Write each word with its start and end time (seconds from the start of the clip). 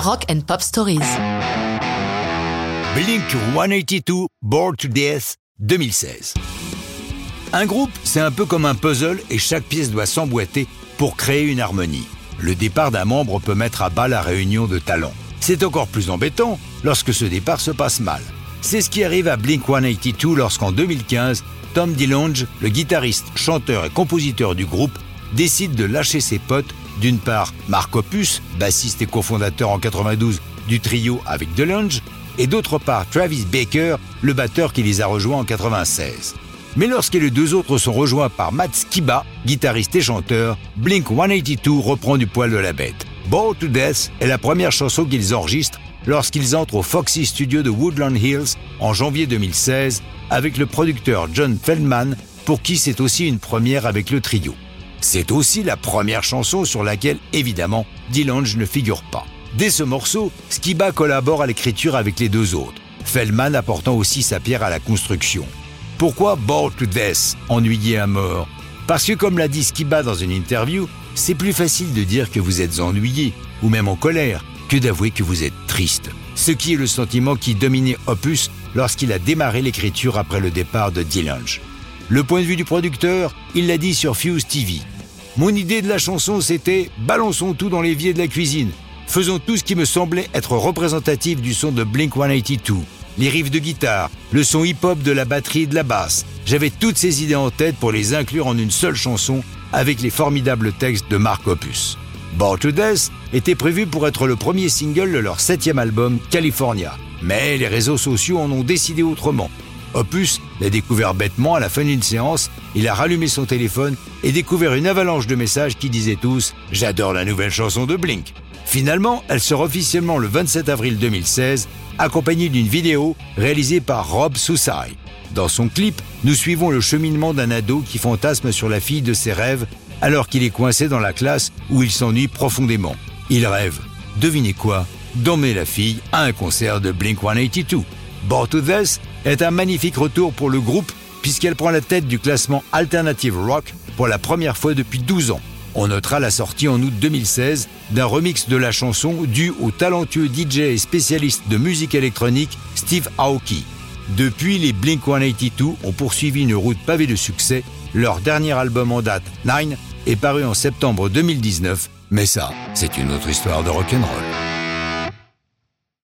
Rock 0.00 0.24
and 0.30 0.40
Pop 0.46 0.62
Stories. 0.62 0.98
Blink 2.94 3.22
182 3.54 4.28
Bored 4.40 4.78
to 4.78 4.88
Death 4.88 5.36
2016. 5.58 6.32
Un 7.52 7.66
groupe, 7.66 7.90
c'est 8.02 8.20
un 8.20 8.30
peu 8.30 8.46
comme 8.46 8.64
un 8.64 8.74
puzzle 8.74 9.20
et 9.28 9.36
chaque 9.36 9.64
pièce 9.64 9.90
doit 9.90 10.06
s'emboîter 10.06 10.66
pour 10.96 11.16
créer 11.16 11.42
une 11.42 11.60
harmonie. 11.60 12.06
Le 12.38 12.54
départ 12.54 12.90
d'un 12.90 13.04
membre 13.04 13.40
peut 13.40 13.54
mettre 13.54 13.82
à 13.82 13.90
bas 13.90 14.08
la 14.08 14.22
réunion 14.22 14.66
de 14.66 14.78
talents. 14.78 15.12
C'est 15.38 15.64
encore 15.64 15.88
plus 15.88 16.08
embêtant 16.08 16.58
lorsque 16.82 17.12
ce 17.12 17.26
départ 17.26 17.60
se 17.60 17.70
passe 17.70 18.00
mal. 18.00 18.22
C'est 18.62 18.80
ce 18.80 18.88
qui 18.88 19.04
arrive 19.04 19.28
à 19.28 19.36
Blink 19.36 19.66
182 19.66 20.34
lorsqu'en 20.34 20.72
2015, 20.72 21.44
Tom 21.74 21.92
DeLonge, 21.92 22.46
le 22.62 22.70
guitariste, 22.70 23.26
chanteur 23.34 23.84
et 23.84 23.90
compositeur 23.90 24.54
du 24.54 24.64
groupe, 24.64 24.98
décide 25.34 25.74
de 25.74 25.84
lâcher 25.84 26.20
ses 26.20 26.38
potes, 26.38 26.74
d'une 27.00 27.18
part 27.18 27.54
Mark 27.68 27.94
Opus, 27.96 28.42
bassiste 28.58 29.02
et 29.02 29.06
cofondateur 29.06 29.70
en 29.70 29.78
92 29.78 30.40
du 30.68 30.80
trio 30.80 31.20
avec 31.26 31.54
DeLonge, 31.54 32.02
et 32.38 32.46
d'autre 32.46 32.78
part 32.78 33.08
Travis 33.08 33.44
Baker, 33.50 33.96
le 34.22 34.32
batteur 34.32 34.72
qui 34.72 34.82
les 34.82 35.00
a 35.00 35.06
rejoints 35.06 35.38
en 35.38 35.44
96. 35.44 36.34
Mais 36.76 36.86
lorsque 36.86 37.14
les 37.14 37.30
deux 37.30 37.54
autres 37.54 37.78
sont 37.78 37.92
rejoints 37.92 38.28
par 38.28 38.52
Matt 38.52 38.74
Skiba, 38.74 39.24
guitariste 39.44 39.96
et 39.96 40.00
chanteur, 40.00 40.56
Blink 40.76 41.08
182 41.08 41.72
reprend 41.78 42.16
du 42.16 42.26
poil 42.26 42.50
de 42.50 42.56
la 42.56 42.72
bête. 42.72 43.06
Bored 43.28 43.58
to 43.58 43.66
Death 43.66 44.10
est 44.20 44.26
la 44.26 44.38
première 44.38 44.72
chanson 44.72 45.04
qu'ils 45.04 45.34
enregistrent 45.34 45.80
lorsqu'ils 46.06 46.56
entrent 46.56 46.76
au 46.76 46.82
Foxy 46.82 47.26
Studio 47.26 47.62
de 47.62 47.70
Woodland 47.70 48.16
Hills 48.16 48.56
en 48.78 48.92
janvier 48.92 49.26
2016 49.26 50.02
avec 50.30 50.56
le 50.56 50.66
producteur 50.66 51.28
John 51.32 51.58
Feldman 51.60 52.16
pour 52.44 52.62
qui 52.62 52.78
c'est 52.78 53.00
aussi 53.00 53.26
une 53.26 53.38
première 53.38 53.86
avec 53.86 54.10
le 54.10 54.20
trio. 54.20 54.54
C'est 55.00 55.32
aussi 55.32 55.62
la 55.62 55.76
première 55.76 56.22
chanson 56.22 56.64
sur 56.64 56.84
laquelle, 56.84 57.18
évidemment, 57.32 57.86
Dillange 58.10 58.56
ne 58.56 58.66
figure 58.66 59.02
pas. 59.02 59.24
Dès 59.54 59.70
ce 59.70 59.82
morceau, 59.82 60.30
Skiba 60.48 60.92
collabore 60.92 61.42
à 61.42 61.46
l'écriture 61.46 61.96
avec 61.96 62.20
les 62.20 62.28
deux 62.28 62.54
autres, 62.54 62.80
Feldman 63.04 63.54
apportant 63.54 63.94
aussi 63.94 64.22
sa 64.22 64.38
pierre 64.38 64.62
à 64.62 64.70
la 64.70 64.78
construction. 64.78 65.44
Pourquoi 65.98 66.36
Bored 66.36 66.76
to 66.76 66.86
Death, 66.86 67.36
ennuyé 67.48 67.98
à 67.98 68.06
mort? 68.06 68.48
Parce 68.86 69.04
que 69.04 69.12
comme 69.12 69.38
l'a 69.38 69.48
dit 69.48 69.64
Skiba 69.64 70.02
dans 70.02 70.14
une 70.14 70.30
interview, 70.30 70.88
c'est 71.14 71.34
plus 71.34 71.52
facile 71.52 71.92
de 71.92 72.04
dire 72.04 72.30
que 72.30 72.40
vous 72.40 72.60
êtes 72.60 72.80
ennuyé, 72.80 73.32
ou 73.62 73.68
même 73.68 73.88
en 73.88 73.96
colère, 73.96 74.44
que 74.68 74.76
d'avouer 74.76 75.10
que 75.10 75.22
vous 75.22 75.42
êtes 75.42 75.66
triste. 75.66 76.10
Ce 76.36 76.52
qui 76.52 76.74
est 76.74 76.76
le 76.76 76.86
sentiment 76.86 77.36
qui 77.36 77.54
dominait 77.54 77.96
Opus 78.06 78.50
lorsqu'il 78.74 79.12
a 79.12 79.18
démarré 79.18 79.62
l'écriture 79.62 80.16
après 80.16 80.40
le 80.40 80.50
départ 80.50 80.92
de 80.92 81.02
Dillange. 81.02 81.60
Le 82.08 82.24
point 82.24 82.40
de 82.40 82.46
vue 82.46 82.56
du 82.56 82.64
producteur, 82.64 83.34
il 83.54 83.66
l'a 83.66 83.78
dit 83.78 83.94
sur 83.94 84.16
Fuse 84.16 84.46
TV. 84.46 84.80
Mon 85.40 85.54
idée 85.54 85.80
de 85.80 85.88
la 85.88 85.96
chanson, 85.96 86.42
c'était 86.42 86.90
balançons 86.98 87.54
tout 87.54 87.70
dans 87.70 87.80
l'évier 87.80 88.12
de 88.12 88.18
la 88.18 88.28
cuisine. 88.28 88.72
Faisons 89.06 89.38
tout 89.38 89.56
ce 89.56 89.64
qui 89.64 89.74
me 89.74 89.86
semblait 89.86 90.28
être 90.34 90.52
représentatif 90.52 91.40
du 91.40 91.54
son 91.54 91.72
de 91.72 91.82
Blink 91.82 92.12
182. 92.12 92.74
Les 93.16 93.30
riffs 93.30 93.50
de 93.50 93.58
guitare, 93.58 94.10
le 94.32 94.44
son 94.44 94.64
hip-hop 94.64 94.98
de 94.98 95.12
la 95.12 95.24
batterie 95.24 95.62
et 95.62 95.66
de 95.66 95.74
la 95.74 95.82
basse. 95.82 96.26
J'avais 96.44 96.68
toutes 96.68 96.98
ces 96.98 97.22
idées 97.22 97.36
en 97.36 97.50
tête 97.50 97.76
pour 97.76 97.90
les 97.90 98.12
inclure 98.12 98.48
en 98.48 98.58
une 98.58 98.70
seule 98.70 98.96
chanson 98.96 99.42
avec 99.72 100.02
les 100.02 100.10
formidables 100.10 100.74
textes 100.74 101.10
de 101.10 101.16
Mark 101.16 101.46
Opus. 101.46 101.96
Born 102.34 102.58
to 102.58 102.70
Death 102.70 103.10
était 103.32 103.54
prévu 103.54 103.86
pour 103.86 104.06
être 104.06 104.26
le 104.26 104.36
premier 104.36 104.68
single 104.68 105.10
de 105.10 105.18
leur 105.20 105.40
septième 105.40 105.78
album, 105.78 106.18
California. 106.30 106.98
Mais 107.22 107.56
les 107.56 107.68
réseaux 107.68 107.96
sociaux 107.96 108.40
en 108.40 108.52
ont 108.52 108.62
décidé 108.62 109.02
autrement. 109.02 109.50
Opus 109.94 110.40
l'a 110.60 110.70
découvert 110.70 111.14
bêtement 111.14 111.54
à 111.54 111.60
la 111.60 111.68
fin 111.68 111.84
d'une 111.84 112.02
séance, 112.02 112.50
il 112.74 112.86
a 112.88 112.94
rallumé 112.94 113.28
son 113.28 113.44
téléphone 113.44 113.96
et 114.22 114.32
découvert 114.32 114.74
une 114.74 114.86
avalanche 114.86 115.26
de 115.26 115.34
messages 115.34 115.76
qui 115.76 115.90
disaient 115.90 116.18
tous⁇ 116.20 116.50
J'adore 116.72 117.12
la 117.12 117.24
nouvelle 117.24 117.50
chanson 117.50 117.86
de 117.86 117.96
Blink⁇ 117.96 118.28
Finalement, 118.64 119.24
elle 119.28 119.40
sort 119.40 119.62
officiellement 119.62 120.18
le 120.18 120.28
27 120.28 120.68
avril 120.68 120.96
2016, 120.98 121.68
accompagnée 121.98 122.48
d'une 122.48 122.68
vidéo 122.68 123.16
réalisée 123.36 123.80
par 123.80 124.08
Rob 124.08 124.36
Sousai. 124.36 124.96
Dans 125.34 125.48
son 125.48 125.68
clip, 125.68 126.00
nous 126.22 126.34
suivons 126.34 126.70
le 126.70 126.80
cheminement 126.80 127.34
d'un 127.34 127.50
ado 127.50 127.82
qui 127.84 127.98
fantasme 127.98 128.52
sur 128.52 128.68
la 128.68 128.80
fille 128.80 129.02
de 129.02 129.12
ses 129.12 129.32
rêves 129.32 129.66
alors 130.00 130.28
qu'il 130.28 130.42
est 130.42 130.50
coincé 130.50 130.88
dans 130.88 130.98
la 130.98 131.12
classe 131.12 131.52
où 131.68 131.82
il 131.82 131.90
s'ennuie 131.90 132.28
profondément. 132.28 132.94
Il 133.28 133.46
rêve, 133.46 133.78
devinez 134.20 134.52
quoi, 134.52 134.86
d'emmener 135.16 135.54
la 135.54 135.64
fille 135.64 135.98
à 136.12 136.22
un 136.22 136.32
concert 136.32 136.80
de 136.80 136.92
Blink 136.92 137.20
182. 137.20 137.82
Born 138.28 138.48
to 138.48 138.60
Death 138.60 139.00
est 139.24 139.42
un 139.42 139.50
magnifique 139.50 139.96
retour 139.96 140.32
pour 140.32 140.50
le 140.50 140.60
groupe 140.60 140.92
puisqu'elle 141.22 141.56
prend 141.56 141.70
la 141.70 141.80
tête 141.80 142.06
du 142.06 142.18
classement 142.18 142.64
Alternative 142.72 143.36
Rock 143.38 143.74
pour 143.96 144.08
la 144.08 144.18
première 144.18 144.56
fois 144.56 144.74
depuis 144.74 144.98
12 144.98 145.30
ans. 145.30 145.40
On 145.74 145.88
notera 145.88 146.18
la 146.18 146.30
sortie 146.30 146.68
en 146.68 146.80
août 146.80 146.92
2016 147.00 147.68
d'un 147.90 148.06
remix 148.06 148.48
de 148.48 148.56
la 148.56 148.72
chanson 148.72 149.22
dû 149.24 149.52
au 149.60 149.70
talentueux 149.70 150.26
DJ 150.26 150.58
et 150.58 150.78
spécialiste 150.78 151.42
de 151.48 151.56
musique 151.56 151.94
électronique 151.94 152.58
Steve 152.74 153.08
Aoki. 153.18 153.64
Depuis, 154.16 154.58
les 154.58 154.72
Blink 154.72 155.04
182 155.04 155.64
ont 155.84 155.92
poursuivi 155.92 156.42
une 156.42 156.54
route 156.54 156.78
pavée 156.84 157.06
de 157.06 157.14
succès. 157.14 157.62
Leur 157.94 158.20
dernier 158.20 158.52
album 158.52 158.90
en 158.90 159.02
date, 159.02 159.22
Nine, 159.44 159.76
est 160.06 160.16
paru 160.16 160.44
en 160.44 160.54
septembre 160.54 161.08
2019, 161.08 161.88
mais 162.10 162.26
ça, 162.26 162.50
c'est 162.74 162.96
une 162.96 163.12
autre 163.12 163.28
histoire 163.28 163.62
de 163.62 163.70
rock'n'roll. 163.70 164.59